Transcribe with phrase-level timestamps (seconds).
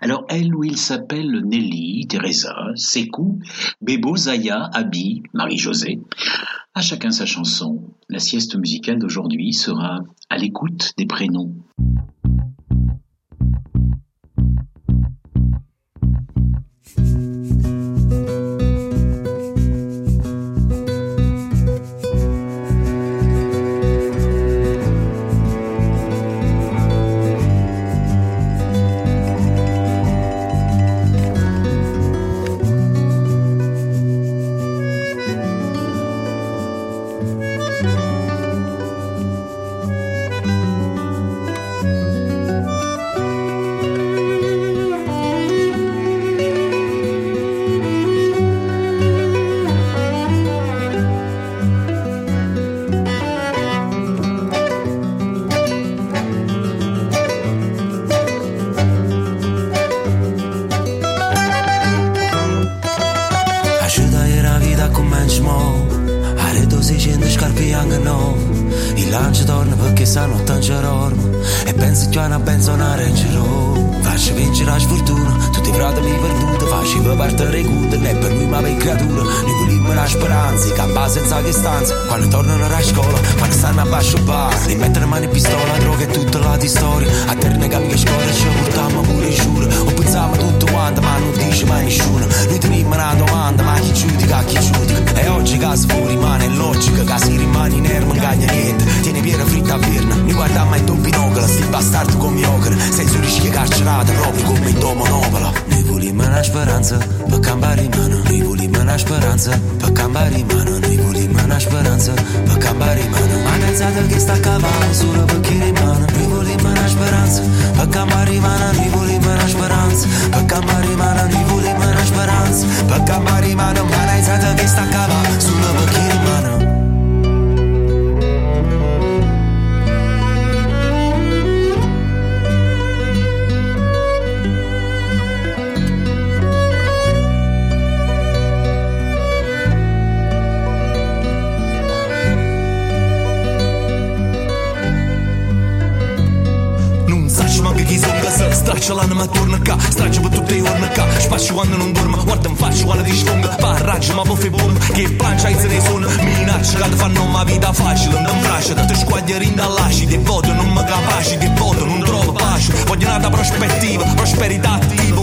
[0.00, 3.38] Alors elle ou il s'appelle Nelly, Teresa, Sekou,
[3.80, 6.00] Bebo, Zaya, Abi, Marie-Josée.
[6.74, 7.82] À chacun sa chanson.
[8.08, 11.54] La sieste musicale d'aujourd'hui sera à l'écoute des prénoms.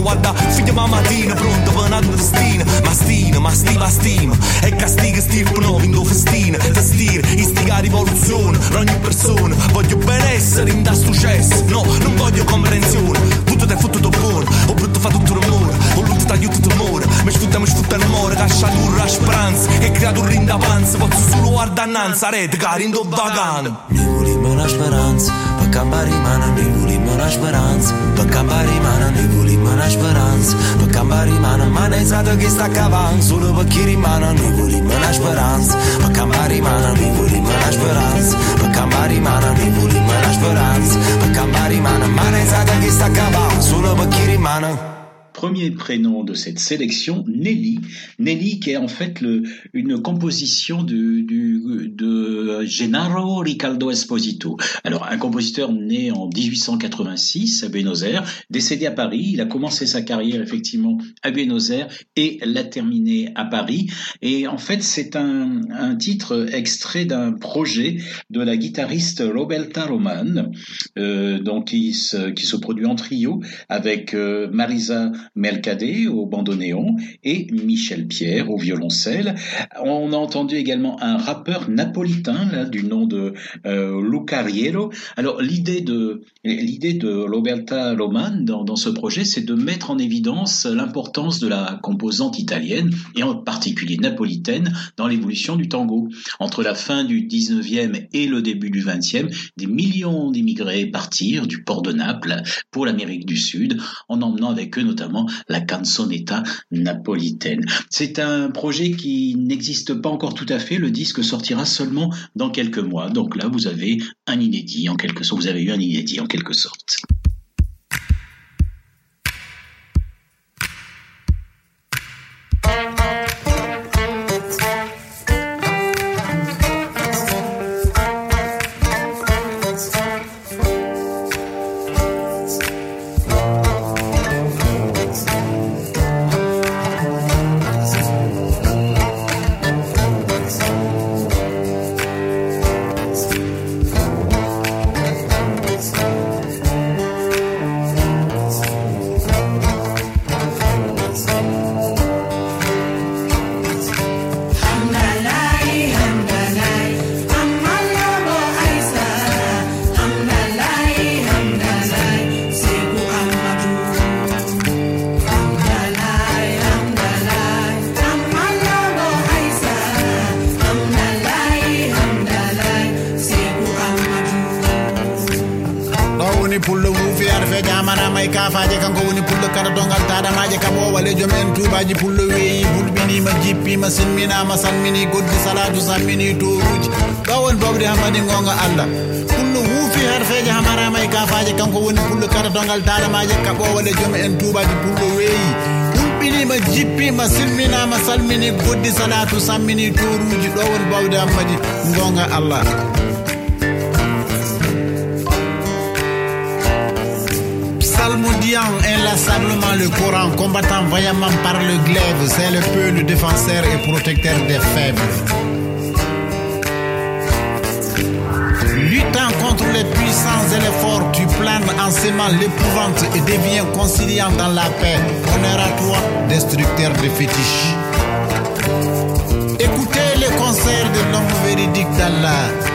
[0.06, 2.64] Guarda figlio mattina Pronto per una destina.
[2.84, 3.50] Ma stima Ma
[3.90, 5.20] stima E castiga
[5.82, 9.56] In due festina Testire Istiga rivoluzione Per ogni persona.
[9.72, 11.64] Voglio benessere In da successo.
[11.66, 13.18] No non voglio comprensione.
[13.42, 14.48] Tutto te fottuto buono.
[14.68, 18.36] O brutto fa tutto rumore O lutto taglio tutto amore Mi sfrutta mi sfrutta l'amore.
[18.36, 19.66] Caccia l'urra speranza.
[19.66, 22.24] Che creatura in da panza Posso solo guardare innanzi.
[22.30, 27.28] Rete cari in do vagando Noi volimmo una speranza Pe bari mana ne vuli mana
[27.28, 32.68] speranz Pe bari mana ne vuli mana speranz Pe bari mana mana esado che sta
[32.68, 35.76] cavan Solo pe chi rimana ne vuli mana speranz
[36.14, 41.46] Pe bari mana ne vuli mana speranz Pe bari mana ne vuli mana speranz Pe
[41.52, 44.95] bari mana mana esado che sta cavan Solo pe chi rimana
[45.36, 47.78] Premier prénom de cette sélection, Nelly.
[48.18, 49.42] Nelly qui est en fait le,
[49.74, 54.56] une composition du, de Gennaro Ricaldo Esposito.
[54.82, 59.32] Alors un compositeur né en 1886 à Buenos Aires, décédé à Paris.
[59.34, 63.90] Il a commencé sa carrière effectivement à Buenos Aires et l'a terminé à Paris.
[64.22, 67.98] Et en fait c'est un, un titre extrait d'un projet
[68.30, 70.50] de la guitariste Roberta Roman,
[70.96, 76.96] euh, donc qui se, qui se produit en trio avec euh, Marisa Melcadet au bandoneon
[77.22, 79.36] et Michel Pierre au violoncelle.
[79.84, 83.34] On a entendu également un rappeur napolitain là, du nom de
[83.66, 84.90] euh, Luca Riero.
[85.16, 89.98] Alors l'idée de l'idée de Roberta Roman dans, dans ce projet, c'est de mettre en
[89.98, 96.08] évidence l'importance de la composante italienne et en particulier napolitaine dans l'évolution du tango.
[96.40, 101.62] Entre la fin du 19e et le début du 20e, des millions d'immigrés partirent du
[101.62, 103.78] port de Naples pour l'Amérique du Sud
[104.08, 107.64] en emmenant avec eux notamment la canzonetta napolitaine.
[107.90, 110.78] C'est un projet qui n'existe pas encore tout à fait.
[110.78, 113.10] Le disque sortira seulement dans quelques mois.
[113.10, 115.40] Donc là, vous avez un inédit en quelque sorte.
[115.40, 116.98] Vous avez eu un inédit en quelque sorte.
[214.22, 215.00] Des faibles.
[218.76, 224.30] Luttant contre les puissants et les forts, tu planes en sémant l'épouvante et deviens conciliant
[224.38, 224.98] dans la paix.
[225.34, 225.98] Honneur à toi,
[226.28, 227.74] destructeur de fétiches.
[229.60, 232.65] Écoutez le concert de l'homme véridique d'Allah.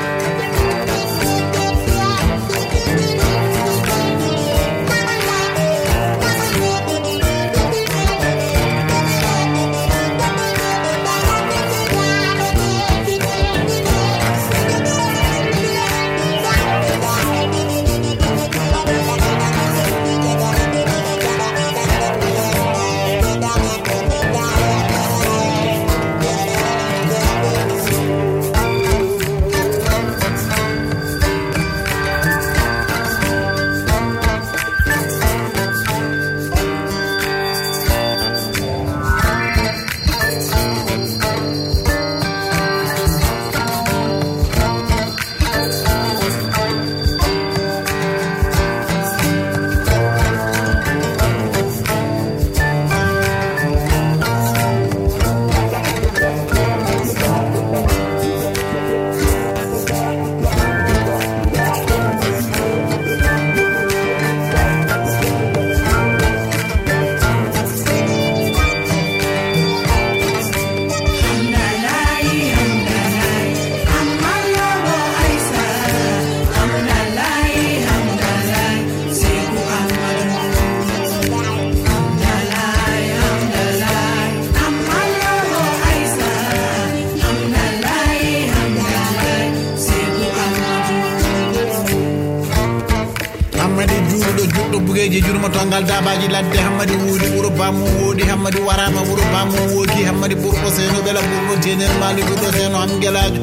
[95.84, 101.00] Dabaji ladde hammadi wuudi wuro bamum woodi hammadi warama wuro bamum wooki hammadi ɓurɗo seno
[101.06, 103.42] ɓela ɓurɗo tener mali ɓurɗo seno hamguelajo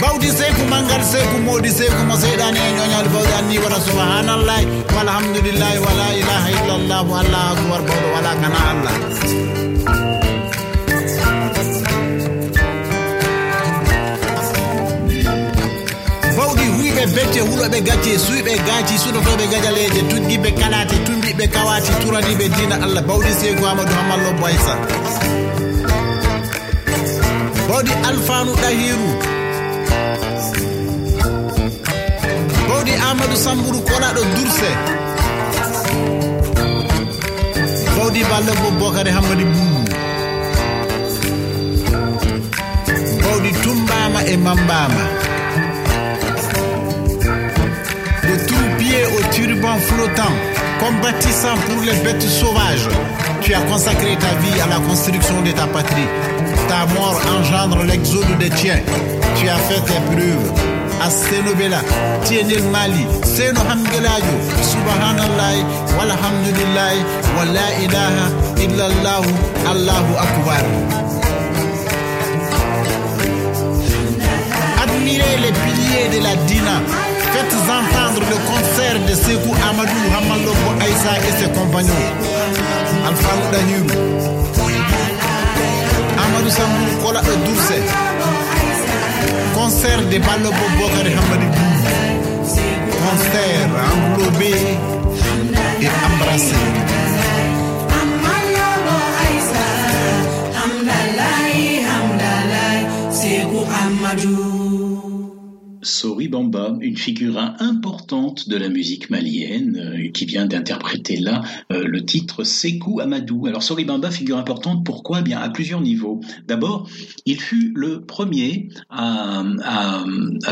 [0.00, 4.66] bawdi seyku mangal seyku moodi seyku mo seyɗani e ñoñal bawɗi anni wala subhanallahi
[5.84, 6.48] wala ilaha
[7.52, 7.80] akbar
[8.14, 8.94] wala kana allah.
[17.14, 17.42] Becce
[18.66, 19.44] gacce suɗotoɓe
[20.60, 20.96] kalate
[21.38, 23.02] ɓe kawati turaniɓe dina allah.
[23.08, 24.74] Bawɗi seygo amadou hamallo boysa.
[27.68, 29.10] Bawɗi alfanu ɗahiru
[32.68, 34.70] bawɗi amadou sambouru kolaɗo durse.
[37.96, 39.84] Bawɗi balle bobokare hammadi boubou
[43.22, 45.04] bawɗi tumbama e mambama.
[48.26, 50.36] De tout pied au turban flottant
[50.82, 52.88] combattissant pour les bêtes sauvages
[53.42, 56.06] tu as consacré ta vie à la construction de ta patrie.
[56.68, 58.78] Ta mort engendre l'exode des tiens.
[59.36, 60.52] Tu as fait tes preuves.
[61.04, 61.80] Asseno bela
[62.24, 64.34] tienel mali seno hamdelajo
[64.70, 65.64] subhanallahi
[65.98, 67.00] walhamdulillahi
[67.36, 68.26] wa la ilaha
[68.64, 69.22] illallah
[69.72, 70.62] allahu akbar.
[74.84, 81.12] Admirez les piliers de la dina faites entendre le concert de Sekou Amadou Hamalobo Aïssa
[81.28, 82.04] et ses compagnons.
[83.06, 83.86] Alpha Dahim
[86.24, 87.82] Amadou Sambou Kola et
[89.54, 91.48] concert de Balobo Bokari Hamadi
[93.04, 94.54] concert englobé
[95.80, 96.56] et embrassé.
[104.12, 104.41] Sori
[106.32, 112.04] Bamba, une figure importante de la musique malienne, euh, qui vient d'interpréter là euh, le
[112.06, 113.46] titre Sekou Amadou.
[113.46, 115.20] Alors Sori Bamba, figure importante, pourquoi?
[115.20, 116.20] Eh bien à plusieurs niveaux.
[116.48, 116.88] D'abord,
[117.26, 119.44] il fut le premier à,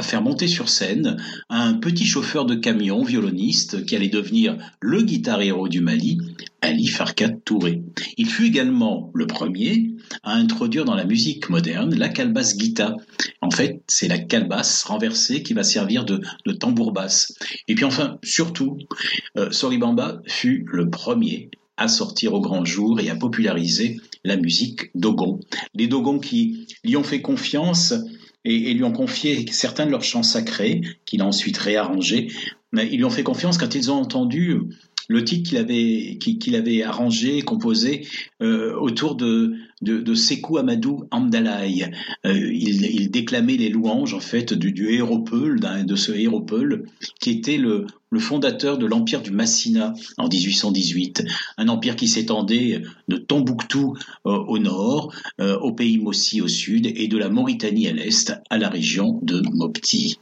[0.03, 1.17] faire monter sur scène
[1.49, 6.19] un petit chauffeur de camion, violoniste, qui allait devenir le guitar héros du Mali,
[6.61, 7.83] Ali Farkat Touré.
[8.19, 12.97] Il fut également le premier à introduire dans la musique moderne la calebasse guita.
[13.41, 16.21] En fait, c'est la calebasse renversée qui va servir de,
[16.53, 17.35] tambour basse.
[17.69, 18.79] Et puis enfin, surtout,
[19.37, 24.91] euh, Soribamba fut le premier à sortir au grand jour et à populariser la musique
[24.95, 25.41] dogon.
[25.75, 27.95] Les dogons qui lui ont fait confiance
[28.45, 32.29] et, et, lui ont confié certains de leurs chants sacrés, qu'il a ensuite réarrangés.
[32.73, 34.61] Ils lui ont fait confiance quand ils ont entendu
[35.11, 35.51] le titre
[36.39, 38.07] qu'il avait, arrangé, composé
[38.43, 39.57] euh, autour de,
[40.15, 41.91] Sekou Amadou Amdalaï.
[42.25, 46.87] Euh, il, déclamait les louanges en fait du, du Héropeul, de ce Héropeul,
[47.19, 47.87] qui était le,
[48.21, 51.25] fondateur de l'empire du Massina en 1818,
[51.59, 57.09] un empire qui s'étendait de Tombouctou euh, au nord, au pays Mossi au sud et
[57.09, 60.21] de la Mauritanie à l'est à la région de Mopti.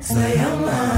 [0.00, 0.97] sayang oh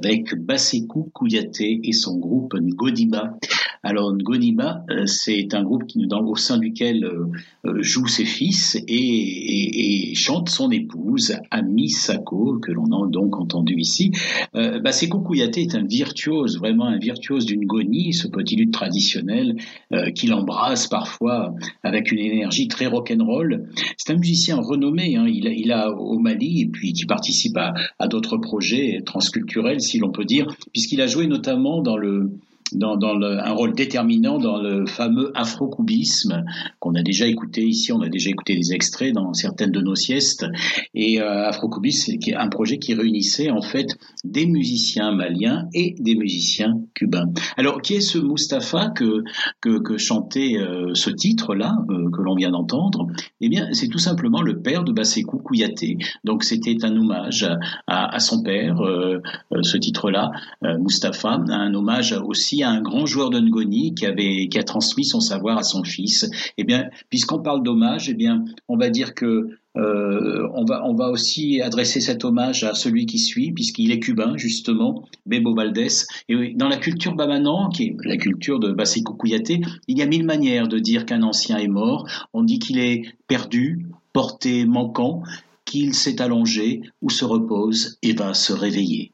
[0.00, 3.36] Avec Basekou Kouyaté et son groupe Ngodiba.
[3.82, 7.26] Alors Ngodiba, euh, c'est un groupe qui, au sein duquel euh,
[7.66, 13.38] euh, joue ses fils et, et- chante son épouse, Ami Sako, que l'on a donc
[13.38, 14.10] entendu ici.
[14.54, 19.56] Euh, Basekou Kouyaté est un virtuose, vraiment un virtuose d'une goni, ce petit lutte traditionnel
[19.92, 23.68] euh, qu'il embrasse parfois avec une énergie très rock'n'roll.
[23.98, 25.26] C'est un musicien renommé, hein.
[25.28, 29.98] il, a, il a au Mali et puis qui participe à d'autres projets transculturels, si
[29.98, 32.30] l'on peut dire, puisqu'il a joué notamment dans le
[32.72, 36.44] dans, un rôle déterminant dans le fameux afro-cubisme
[36.78, 37.92] qu'on a déjà écouté ici.
[37.92, 40.46] On a déjà écouté des extraits dans certaines de nos siestes.
[40.94, 43.86] Et euh, afro-cubisme, c'est un projet qui réunissait en fait
[44.24, 47.32] des musiciens maliens et des musiciens cubains.
[47.56, 49.22] Alors, qui est ce Mustapha que,
[49.60, 53.06] que, chantait euh, ce titre-là, euh, que l'on vient d'entendre?
[53.40, 55.98] Eh bien, c'est tout simplement le père de Basekou Kouyaté.
[56.24, 57.48] Donc, c'était un hommage
[57.86, 59.20] à, son père, euh,
[59.62, 60.30] ce titre-là,
[60.62, 65.58] Mustapha, un hommage aussi à un grand joueur de Ngoni qui a transmis son savoir
[65.58, 66.28] à son fils.
[66.58, 71.60] Eh bien, puisqu'on parle d'hommage, eh bien, on va dire que euh, on, va, aussi
[71.60, 76.06] adresser cet hommage à celui qui suit, puisqu'il est cubain, justement, Bebo Valdés.
[76.28, 80.06] Et dans la culture bamanan, qui est la culture de Basekou Kouyaté, il y a
[80.06, 82.08] mille manières de dire qu'un ancien est mort.
[82.32, 85.22] On dit qu'il est perdu, porté, manquant,
[85.64, 89.12] qu'il s'est allongé ou se repose et va se réveiller.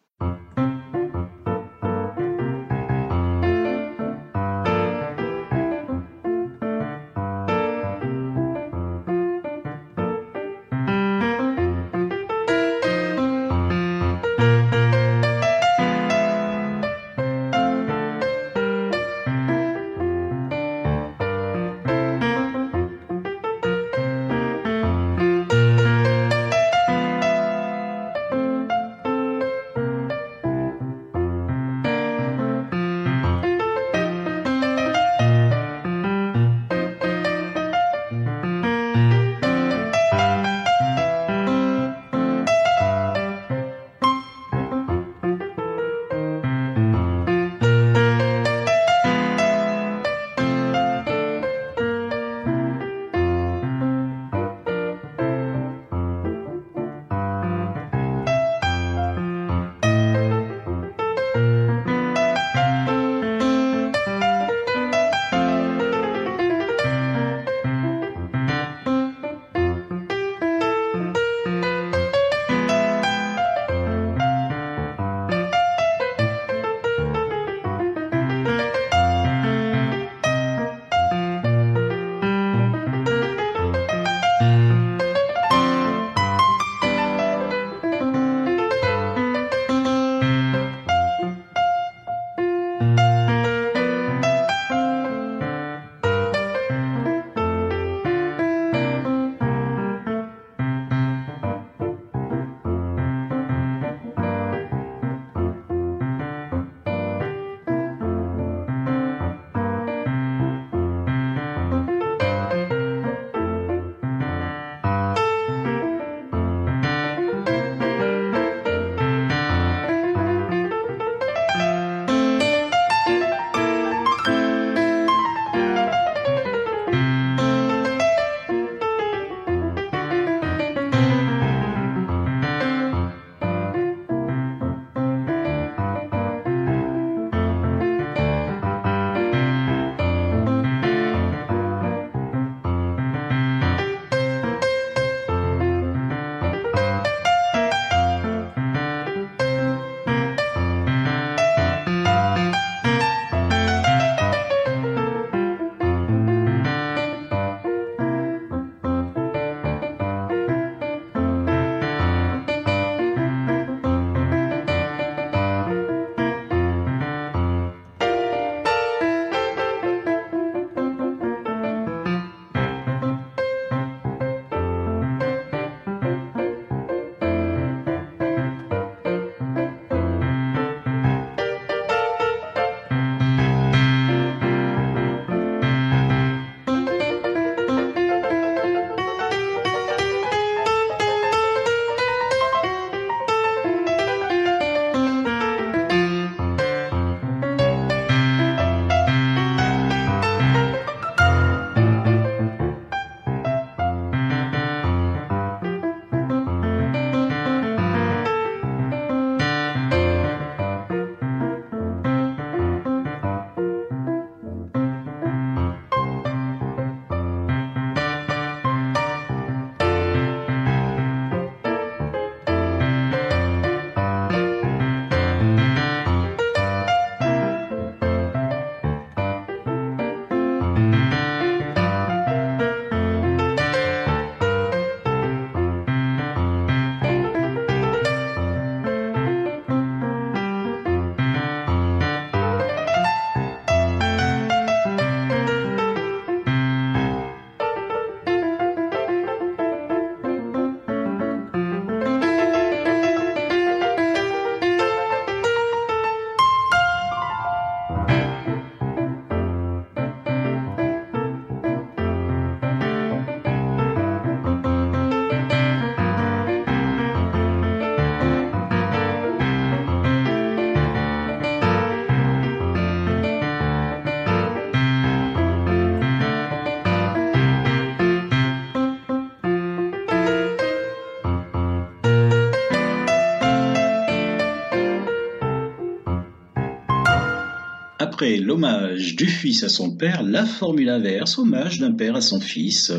[288.16, 292.40] Après l'hommage du fils à son père, la formule inverse, hommage d'un père à son
[292.40, 292.90] fils.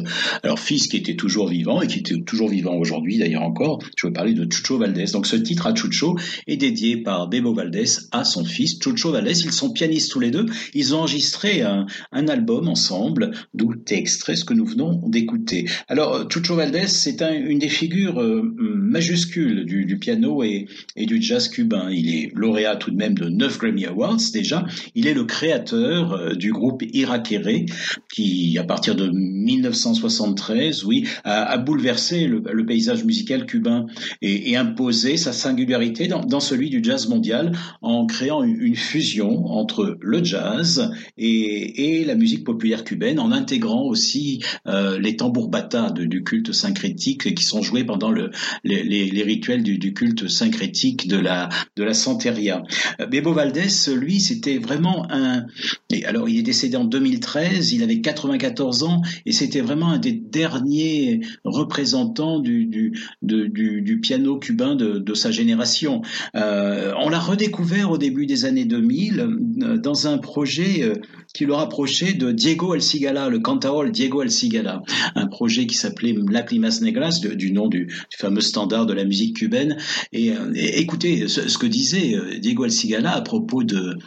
[0.44, 4.06] Alors fils qui était toujours vivant et qui était toujours vivant aujourd'hui d'ailleurs encore, je
[4.06, 5.06] veux parler de Chucho Valdés.
[5.14, 9.40] Donc ce titre à Chucho est dédié par Bebo Valdés à son fils Chucho Valdés.
[9.44, 14.46] Ils sont pianistes tous les deux, ils ont enregistré un, album ensemble, d'où extrait ce
[14.46, 15.66] que nous venons d'écouter.
[15.88, 21.48] Alors Chucho Valdés, c'est un, une des figures euh, majuscules du, piano et, du jazz
[21.48, 21.90] cubain.
[21.90, 24.64] Il est lauréat tout de même de 9 Grammy Awards déjà.
[25.14, 27.66] Le créateur euh, du groupe Irakere
[28.14, 33.86] qui, à partir de 1973, oui, a, bouleversé le, paysage musical cubain
[34.22, 40.24] et, imposé sa singularité dans, celui du jazz mondial en créant une, fusion entre le
[40.24, 46.24] jazz et, la musique populaire cubaine, en intégrant aussi euh, les tambours bata de, du
[46.24, 48.32] culte syncrétique qui sont joués pendant le,
[48.64, 52.64] les, rituels du, culte syncrétique de la, de la Santeria.
[53.00, 58.84] Euh, Bebo Valdés, lui, c'était vraiment alors, il est décédé en 2013, il avait 94
[58.84, 62.94] ans, et c'était vraiment un des derniers représentants du,
[64.02, 66.02] piano cubain de, de sa génération.
[66.36, 70.96] Euh, on l'a redécouvert au début des années 2000 euh, dans un projet euh,
[71.38, 74.82] qui le rapprochait de Diego El Cigala, le cantaor Diego El Cigala,
[75.14, 79.36] un projet qui s'appelait Lacrimas Negras, de, du nom du, fameux standard de la musique
[79.36, 79.78] cubaine.
[80.14, 84.00] Et, et écoutez ce, que disait Diego El Cigala à propos de,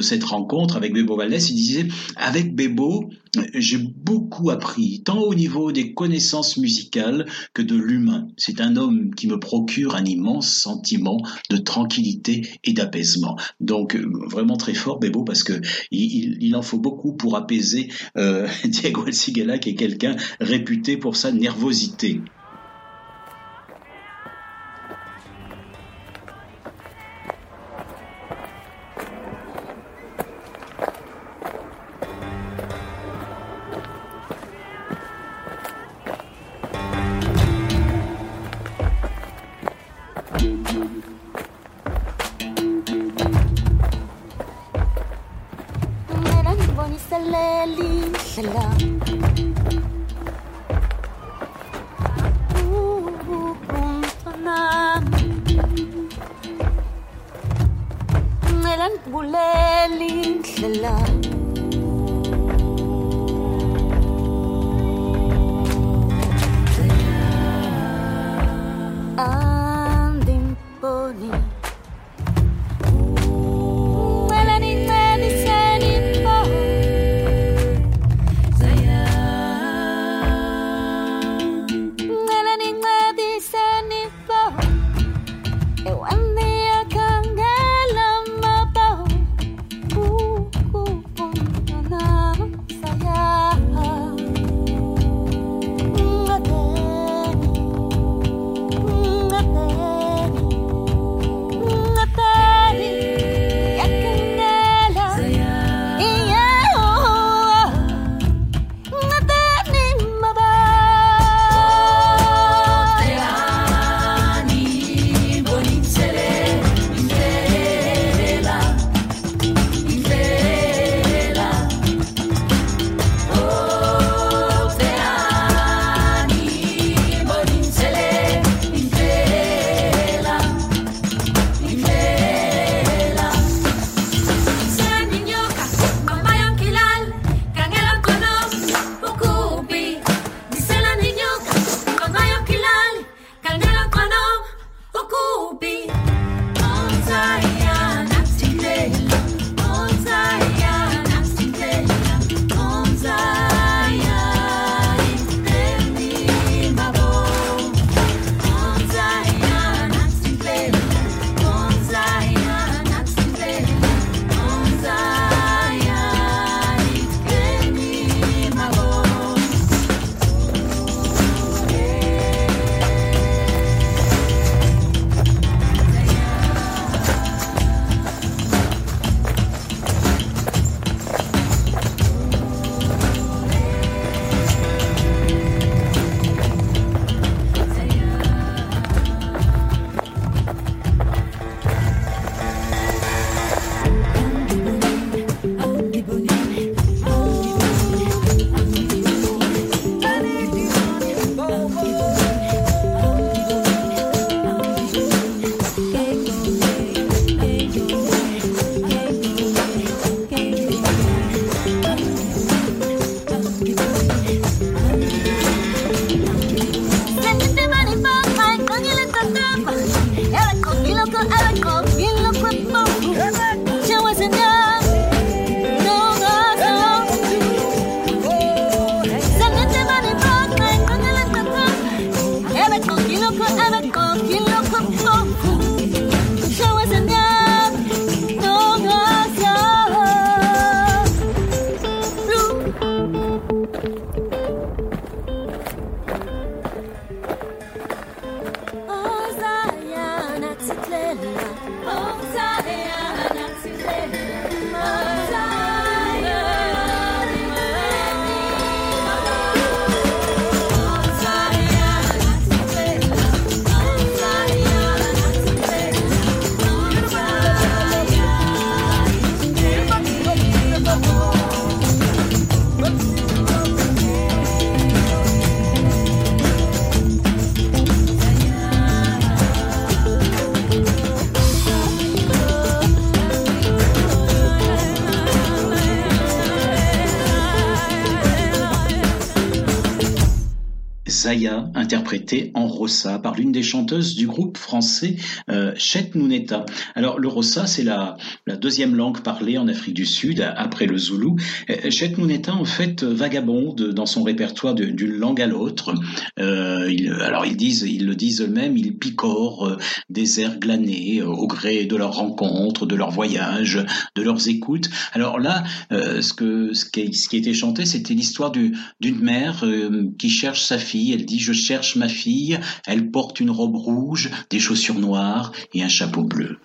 [0.00, 3.10] cette rencontre avec Bebo Valdés, il disait avec Bebo,
[3.54, 8.26] j'ai beaucoup appris, tant au niveau des connaissances musicales que de l'humain.
[8.36, 13.36] C'est un homme qui me procure un immense sentiment de tranquillité et d'apaisement.
[13.60, 18.46] Donc vraiment très fort Bebo parce que il, il, en faut beaucoup pour apaiser euh,
[18.64, 22.22] Diego El qui est quelqu'un réputé pour sa nervosité.
[291.30, 295.16] Zaya, interprétée en rossa par l'une des chanteuses du groupe français
[295.48, 296.12] euh, Chet.
[296.94, 298.16] Alors le rossa, c'est la,
[298.60, 301.36] deuxième langue parlée en Afrique du Sud après le zoulou.
[301.68, 305.94] Euh, Chet Mouneta, en fait, vagabonde dans son répertoire d'une langue à l'autre.
[306.38, 309.76] Euh, alors ils disent, ils le disent eux-mêmes, ils picorent euh,
[310.10, 314.90] des airs glanés au gré de leurs rencontres, de leurs voyages, de leurs écoutes.
[315.12, 319.64] Alors là, ce qui, ce qui était chanté, c'était l'histoire du- d'une mère
[320.18, 321.12] qui cherche sa fille.
[321.12, 322.58] Elle dit je cherche ma fille.
[322.86, 326.58] Elle porte une robe rouge, des chaussures noires et un chapeau bleu.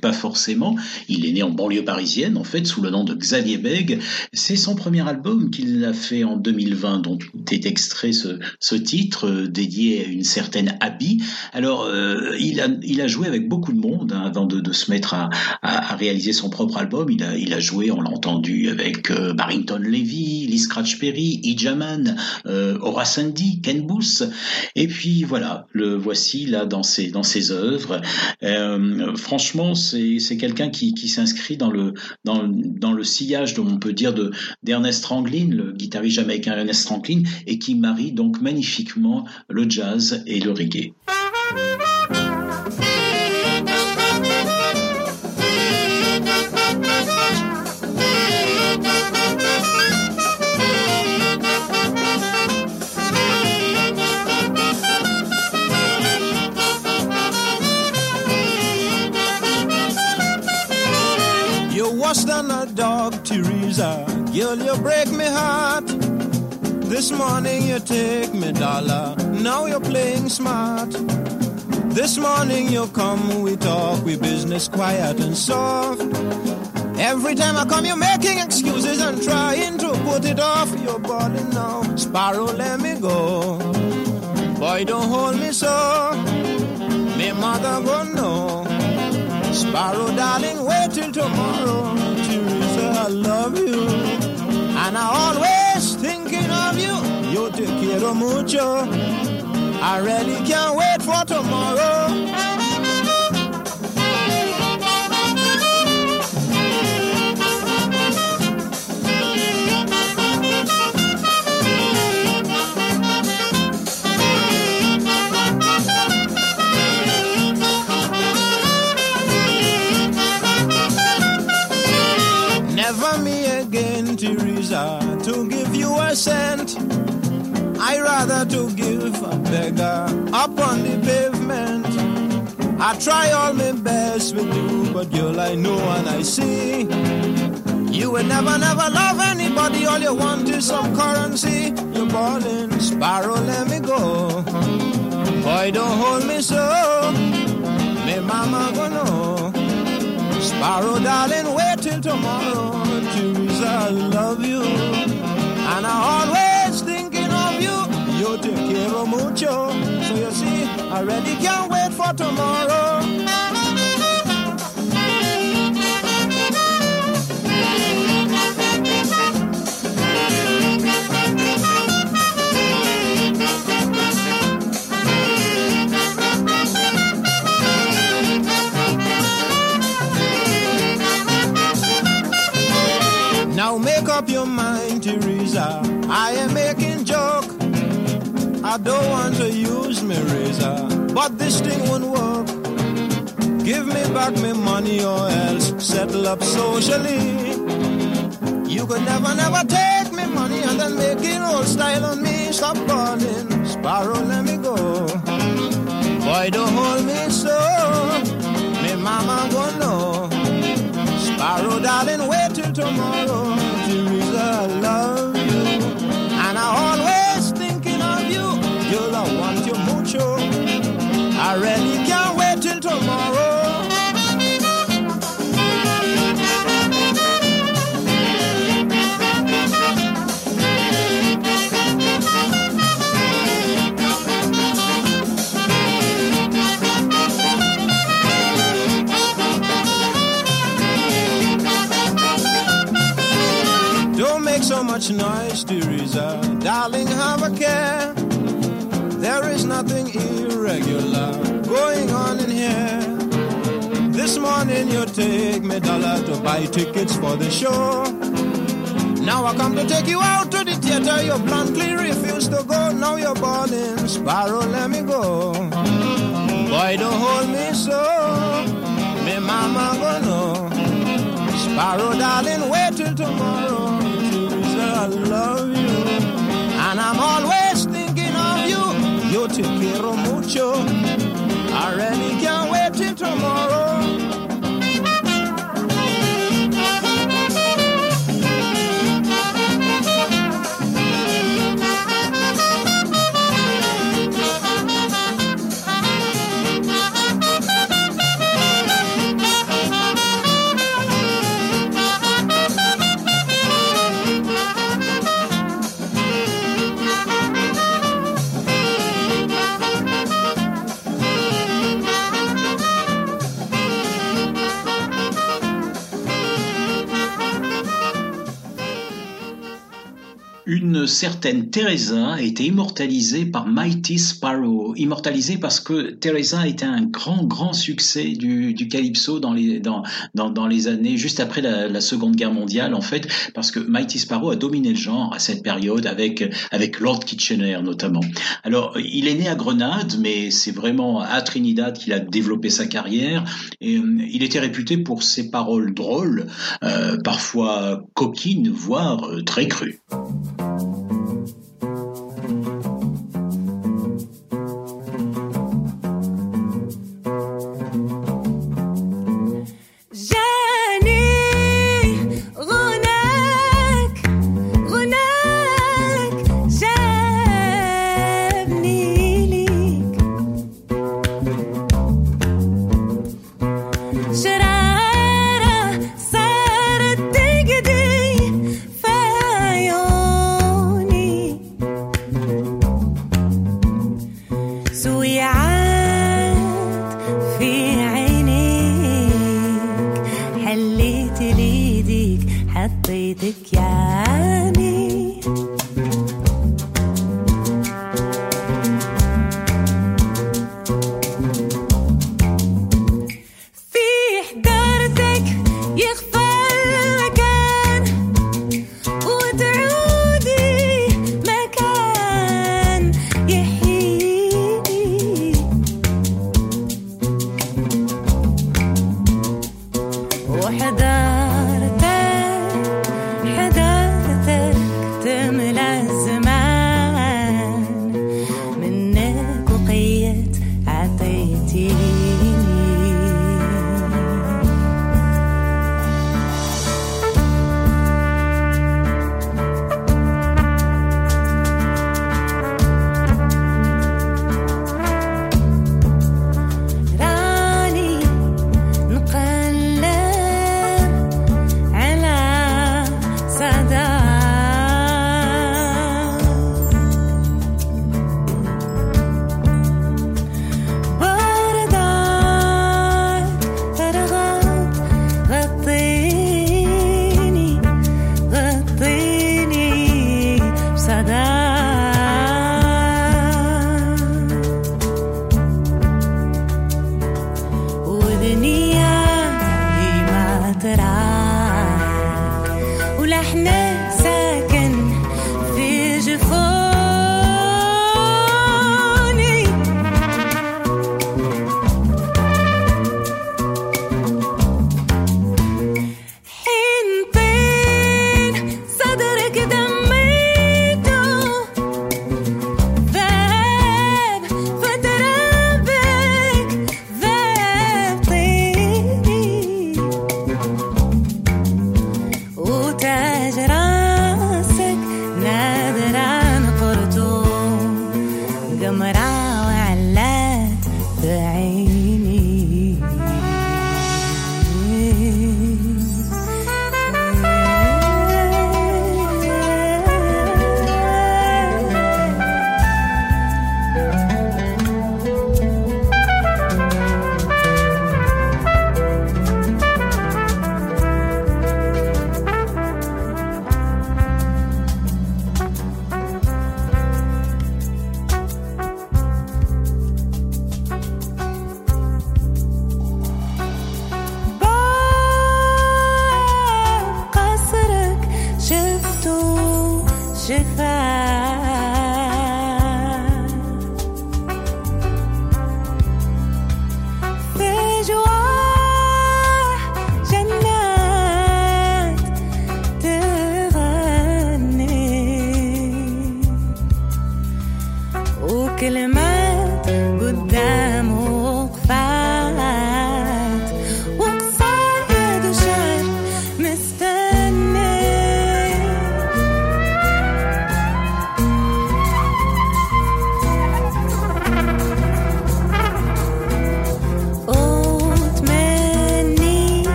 [0.00, 0.76] Pas forcément.
[1.08, 4.00] Il est né en banlieue parisienne, en fait, sous le nom de Xavier Beg.
[4.32, 7.18] C'est son premier album qu'il a fait en 2020, dont
[7.50, 11.22] est extrait ce, ce titre euh, dédié à une certaine Abby.
[11.52, 11.69] Alors,
[12.40, 15.30] il, a, joué avec beaucoup de monde hein, avant de, se mettre à,
[15.96, 17.10] réaliser son propre album.
[17.10, 22.16] Il a, joué, on l'a entendu, avec euh, Barrington Levy, Lee Scratch Perry, Ijaman,
[22.46, 24.22] euh, Horace Andy, Ken Booth.
[24.76, 28.00] Et puis voilà, le voici là dans ses, œuvres.
[28.42, 34.30] Euh, franchement, c'est quelqu'un qui, s'inscrit dans le, dans, dans sillage, on peut dire, de
[34.62, 40.40] d'Ernest Franklin, le guitariste jamaïcain Ernest Franklin, et qui marie donc magnifiquement le jazz et
[40.40, 40.92] le reggae.
[62.10, 64.04] Worse than a dog, Teresa.
[64.34, 65.86] Girl, you break me heart.
[66.90, 69.14] This morning you take me dollar.
[69.48, 70.90] Now you're playing smart.
[71.94, 76.02] This morning you come, we talk, we business quiet and soft.
[76.98, 80.68] Every time I come, you're making excuses and trying to put it off.
[80.82, 80.98] You're
[81.54, 81.94] now.
[81.94, 83.56] Sparrow, let me go.
[84.58, 85.74] Boy, don't hold me so.
[87.16, 88.59] Me mother go no.
[89.60, 91.94] Sparrow, darling, wait till tomorrow.
[92.24, 93.82] Teresa, I love you.
[94.82, 96.96] And I always thinking of you.
[97.30, 98.88] Yo te quiero mucho.
[99.82, 102.08] I really can't wait for tomorrow.
[126.20, 126.76] Cent.
[127.80, 130.04] I rather to give a beggar
[130.34, 131.86] up on the pavement.
[132.78, 136.82] I try all my best with you, but girl, I know and I see.
[137.98, 139.86] You will never, never love anybody.
[139.86, 141.72] All you want is some currency.
[141.94, 144.42] You're balling, sparrow, let me go.
[145.44, 147.12] Boy, don't hold me so.
[148.04, 149.52] Me mama gonna know.
[150.38, 152.89] Sparrow, darling, wait till tomorrow.
[159.50, 159.72] So
[160.14, 163.00] you see, I really can't wait for tomorrow.
[183.56, 185.82] Now make up your mind, Teresa.
[186.08, 186.49] I am.
[188.72, 190.76] I don't want to use my razor,
[191.12, 192.46] but this thing won't work.
[193.64, 197.50] Give me back my money or else settle up socially.
[198.72, 202.52] You could never, never take me money and then make it old style on me.
[202.52, 204.76] Stop calling, Sparrow, let me go.
[206.26, 207.58] Boy, don't hold me so.
[208.82, 210.28] Me mama gonna know.
[211.18, 213.56] Sparrow, darling, wait till tomorrow.
[213.88, 215.19] Teresa, love
[221.50, 221.89] I read
[252.60, 258.04] This morning you take me dollar to buy tickets for the show.
[259.24, 261.22] Now I come to take you out to the theater.
[261.22, 262.92] You bluntly refuse to go.
[262.92, 263.96] Now you're balling.
[264.06, 265.52] Sparrow, let me go.
[265.54, 267.98] Boy, don't hold me so.
[269.24, 270.70] Me mama gonna know.
[271.56, 274.00] Sparrow, darling, wait till tomorrow.
[274.50, 275.98] Teresa, I love you.
[276.86, 278.84] And I'm always thinking of you.
[279.32, 281.29] Yo te quiero mucho.
[281.82, 284.19] I really can't wait till tomorrow.
[320.90, 324.92] Une certaine Teresa a été immortalisée par Mighty Sparrow.
[324.96, 330.02] Immortalisée parce que Teresa était un grand, grand succès du, calypso dans les, dans,
[330.34, 334.18] dans, les années juste après la, la, Seconde Guerre mondiale, en fait, parce que Mighty
[334.18, 338.22] Sparrow a dominé le genre à cette période avec, avec Lord Kitchener notamment.
[338.64, 342.86] Alors, il est né à Grenade, mais c'est vraiment à Trinidad qu'il a développé sa
[342.86, 343.44] carrière.
[343.80, 346.48] Et euh, il était réputé pour ses paroles drôles,
[346.82, 350.00] euh, parfois coquines, voire euh, très crues.
[374.32, 374.69] Should I?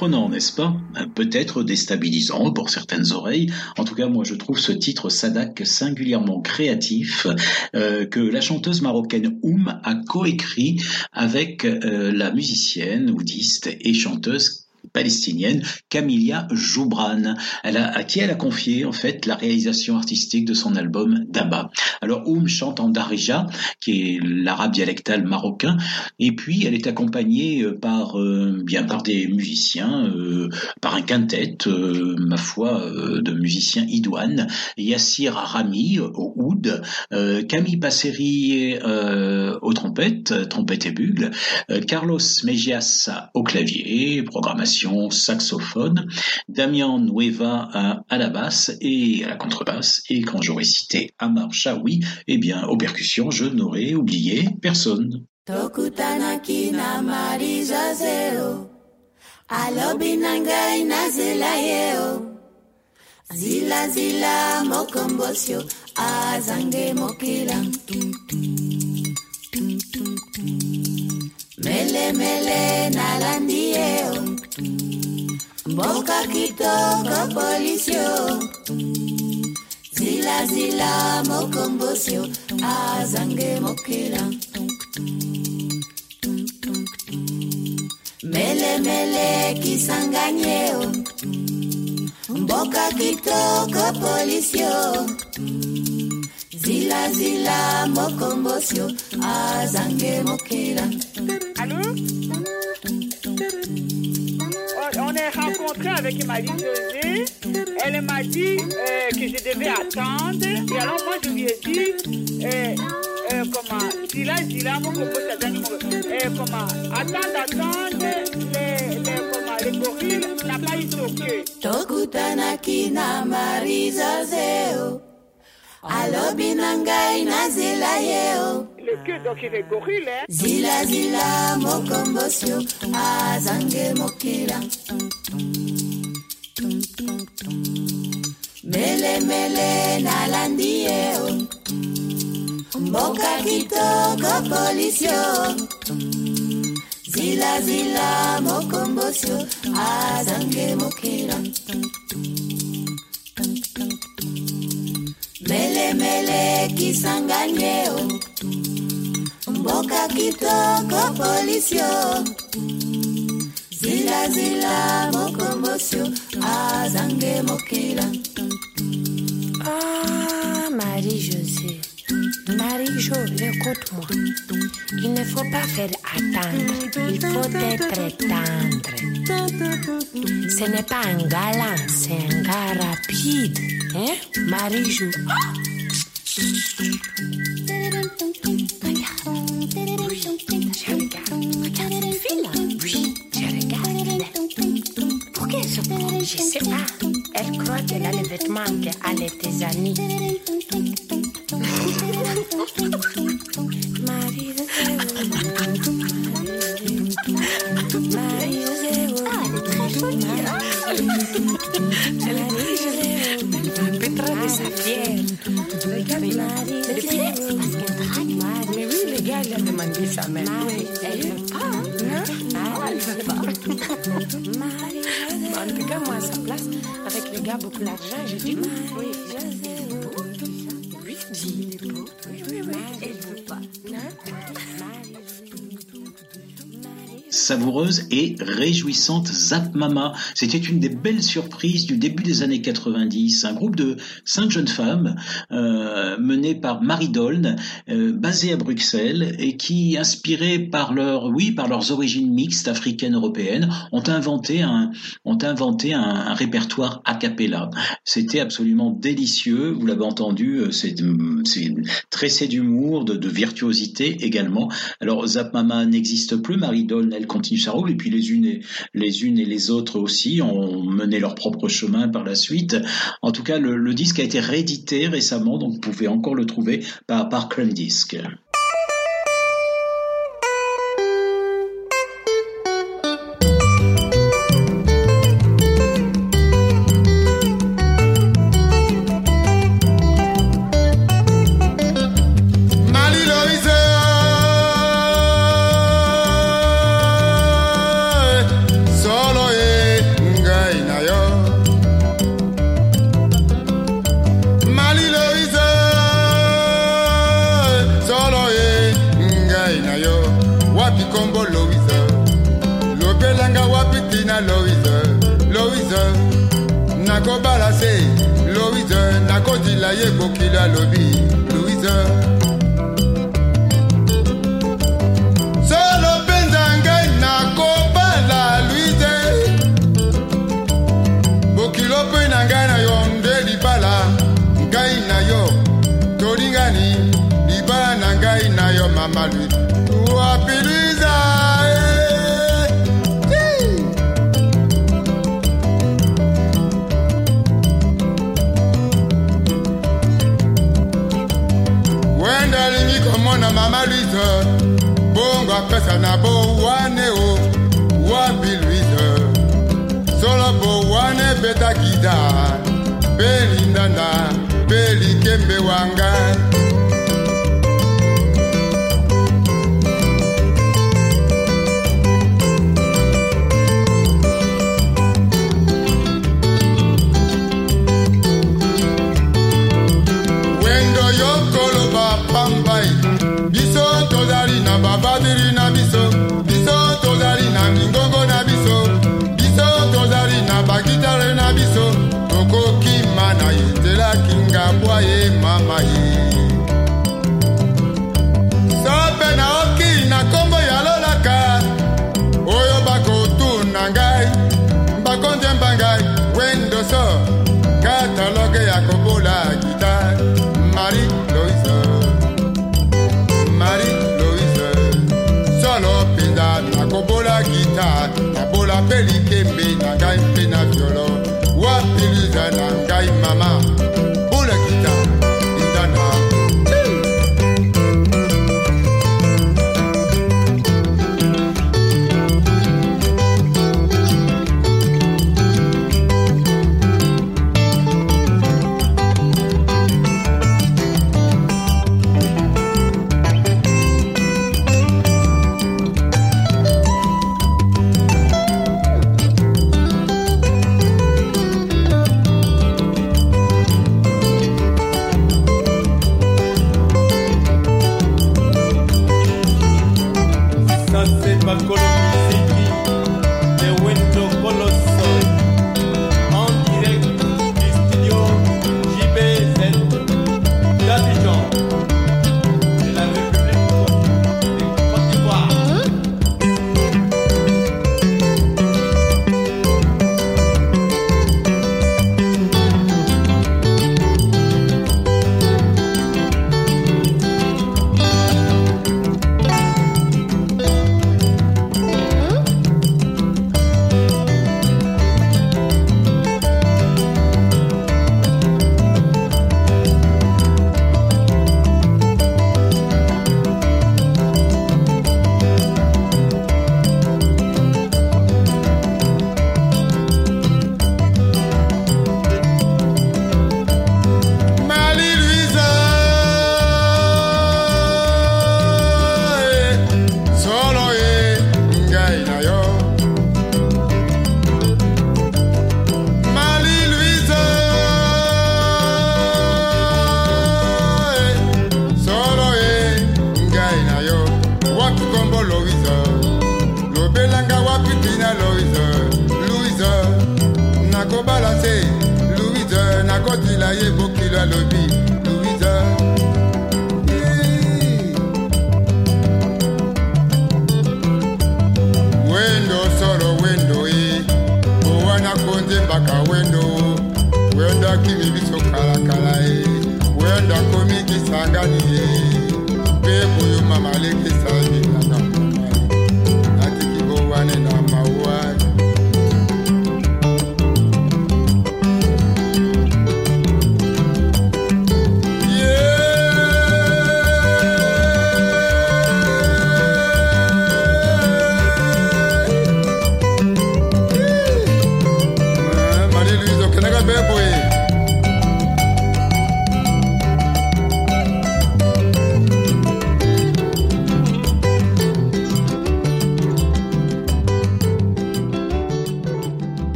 [0.00, 0.74] Surprenant, n'est-ce pas?
[0.96, 3.52] Euh, Peut-être déstabilisant pour certaines oreilles.
[3.76, 7.26] En tout cas, moi, je trouve ce titre Sadak singulièrement créatif
[7.74, 10.80] euh, que la chanteuse marocaine Oum a coécrit
[11.12, 14.59] avec euh, la musicienne, oudiste et chanteuse
[14.92, 17.34] palestinienne Camilia Joubran,
[17.64, 21.70] elle à qui elle a confié en fait la réalisation artistique de son album Daba.
[22.00, 23.46] Alors Oum chante en darija,
[23.80, 25.76] qui est l'arabe dialectal marocain,
[26.18, 30.48] et puis elle est accompagnée euh, par euh, bien par des musiciens, euh,
[30.80, 32.82] par un quintet, ma foi,
[33.20, 36.82] de musiciens idoines, Yassir Rami au oud,
[37.48, 38.76] Camille Passeri
[39.62, 41.30] aux trompettes, trompette et bugle,
[41.86, 44.79] Carlos Mejias au clavier, programmation,
[45.10, 46.06] saxophone,
[46.48, 47.68] Damien Nueva
[48.08, 52.64] à, la basse et à la contrebasse, et quand j'aurais cité Amar Chaoui, eh bien,
[52.66, 55.24] aux percussions, je n'aurais oublié personne.
[75.72, 78.08] Mboka kitoko polisio
[79.92, 82.22] zilazila mokombosio
[82.62, 84.22] azange mokila
[88.22, 90.92] melemele kisanganyeo
[92.28, 95.06] mboka kitoko polisio
[96.62, 98.90] zilazila mokombosio
[99.22, 100.84] azange mokila
[101.60, 102.19] Allô
[105.88, 107.24] avec Marie-Josée.
[107.84, 110.44] Elle m'a dit euh, que je devais attendre.
[110.44, 112.74] Et alors moi je lui ai dit, euh,
[113.32, 119.20] euh, comment, Zila, Zila, mon coco, ça donne mon- euh, comment, attendre, attendre, les, les,
[119.32, 121.44] comment, les gorilles n'a pas eu son queue.
[121.60, 125.00] tokutanaki na mariza zeo
[125.82, 130.24] alobi na ngai nazela yeo Le queue, donc les gorilles, hein.
[130.28, 132.58] zilazila mokombosio
[132.92, 134.58] azange mokila
[138.64, 141.14] Mele mele na nalandie
[142.80, 145.56] Mboka kitoko polisio.
[147.08, 149.46] Zila zila mokombosio.
[149.74, 151.36] Azange mokera.
[155.48, 158.00] Mele mele kisanganyeo
[159.48, 161.88] Mboka kitoko polisio
[163.80, 166.04] zilazila mokombosio
[166.42, 168.04] azange mokila
[169.64, 171.80] Ah, Marie-Josée.
[172.56, 173.14] Marie-Jo,
[173.48, 174.06] écoute-moi.
[175.02, 176.74] Il ne faut pas faire attendre.
[177.10, 178.90] Il faut être tendre.
[180.56, 183.58] Ce n'est pas un galant, c'est un gars rapide.
[183.94, 184.14] Hein?
[184.48, 185.06] Marie-Jo.
[186.24, 186.42] Je
[196.32, 196.86] Je sais pas.
[197.34, 199.94] Elle croit qu'elle a les vêtements qu'elle a tes amis.
[220.00, 220.44] de sa mère.
[221.02, 221.58] Elle veut pas.
[222.54, 223.34] Non, elle veut pas.
[225.60, 226.64] En tout cas, moi, à sa place,
[227.06, 228.68] avec le gars, beaucoup d'argent, j'ai dit oui.
[228.98, 229.06] Oui,
[237.50, 240.12] savoureuse et réjouissante Zap Mama.
[240.36, 243.44] C'était une des belles surprises du début des années 90.
[243.44, 245.16] Un groupe de cinq jeunes femmes
[245.50, 247.56] euh, menées par Marie Doln,
[247.88, 253.16] euh, basée à Bruxelles et qui, inspirées par leur, oui, par leurs origines mixtes africaines
[253.16, 254.92] européennes, ont inventé un,
[255.24, 257.68] ont inventé un, répertoire a cappella.
[258.04, 259.72] C'était absolument délicieux.
[259.72, 260.94] Vous l'avez entendu, euh, c'est,
[262.10, 264.70] tressé d'humour, de, virtuosité également.
[265.00, 266.56] Alors Zap Mama n'existe plus.
[266.56, 267.26] Marie Doln, elle
[267.88, 272.34] et puis les unes et les autres aussi ont mené leur propre chemin par la
[272.34, 272.76] suite.
[273.22, 276.84] En tout cas, le, disque a été réédité récemment, donc vous pouvez encore le trouver
[277.06, 278.16] par, par Disc.
[320.60, 321.39] alobi
[355.68, 357.38] Pesa na bo wane o
[358.10, 359.08] wabi luise
[360.20, 362.16] solo bo wane betakida
[363.16, 364.10] pe lindanda
[364.68, 366.49] pe likembe wanga.
[408.50, 410.18] Toke ya kobola guitar,
[410.74, 411.76] Marie Louise
[413.58, 421.06] Marie Louise Solo pinda na kobola guitar, Na bola pelikembe na gai pina na violo
[421.62, 423.69] Wapi luza na ngai mama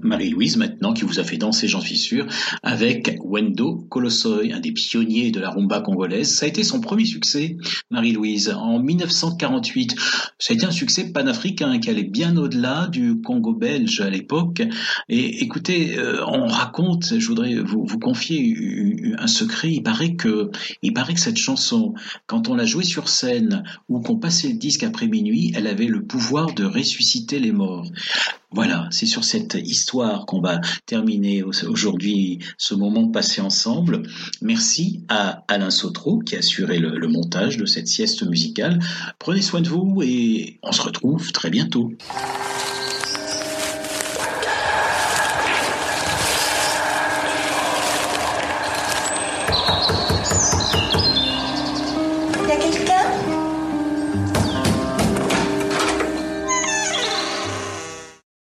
[0.00, 2.26] Marie-Louise maintenant, qui vous a fait danser, j'en suis sûr,
[2.70, 6.32] avec Wendo Colossoy, un des pionniers de la rumba congolaise.
[6.32, 7.56] Ça a été son premier succès,
[7.90, 9.96] Marie-Louise, en 1948.
[10.38, 14.62] Ça a été un succès panafricain qui allait bien au-delà du Congo belge à l'époque.
[15.08, 18.56] Et écoutez, euh, on raconte, je voudrais vous, vous confier
[19.18, 20.50] un secret, il paraît que,
[20.82, 21.94] il paraît que cette chanson,
[22.28, 25.86] quand on l'a jouée sur scène ou qu'on passait le disque après minuit, elle avait
[25.86, 27.90] le pouvoir de ressusciter les morts.
[28.52, 34.02] Voilà, c'est sur cette histoire qu'on va terminer aujourd'hui ce moment passé ensemble.
[34.42, 38.78] Merci à Alain Sautreau qui a assuré le, le montage de cette sieste musicale.
[39.18, 41.90] Prenez soin de vous et on se retrouve très bientôt.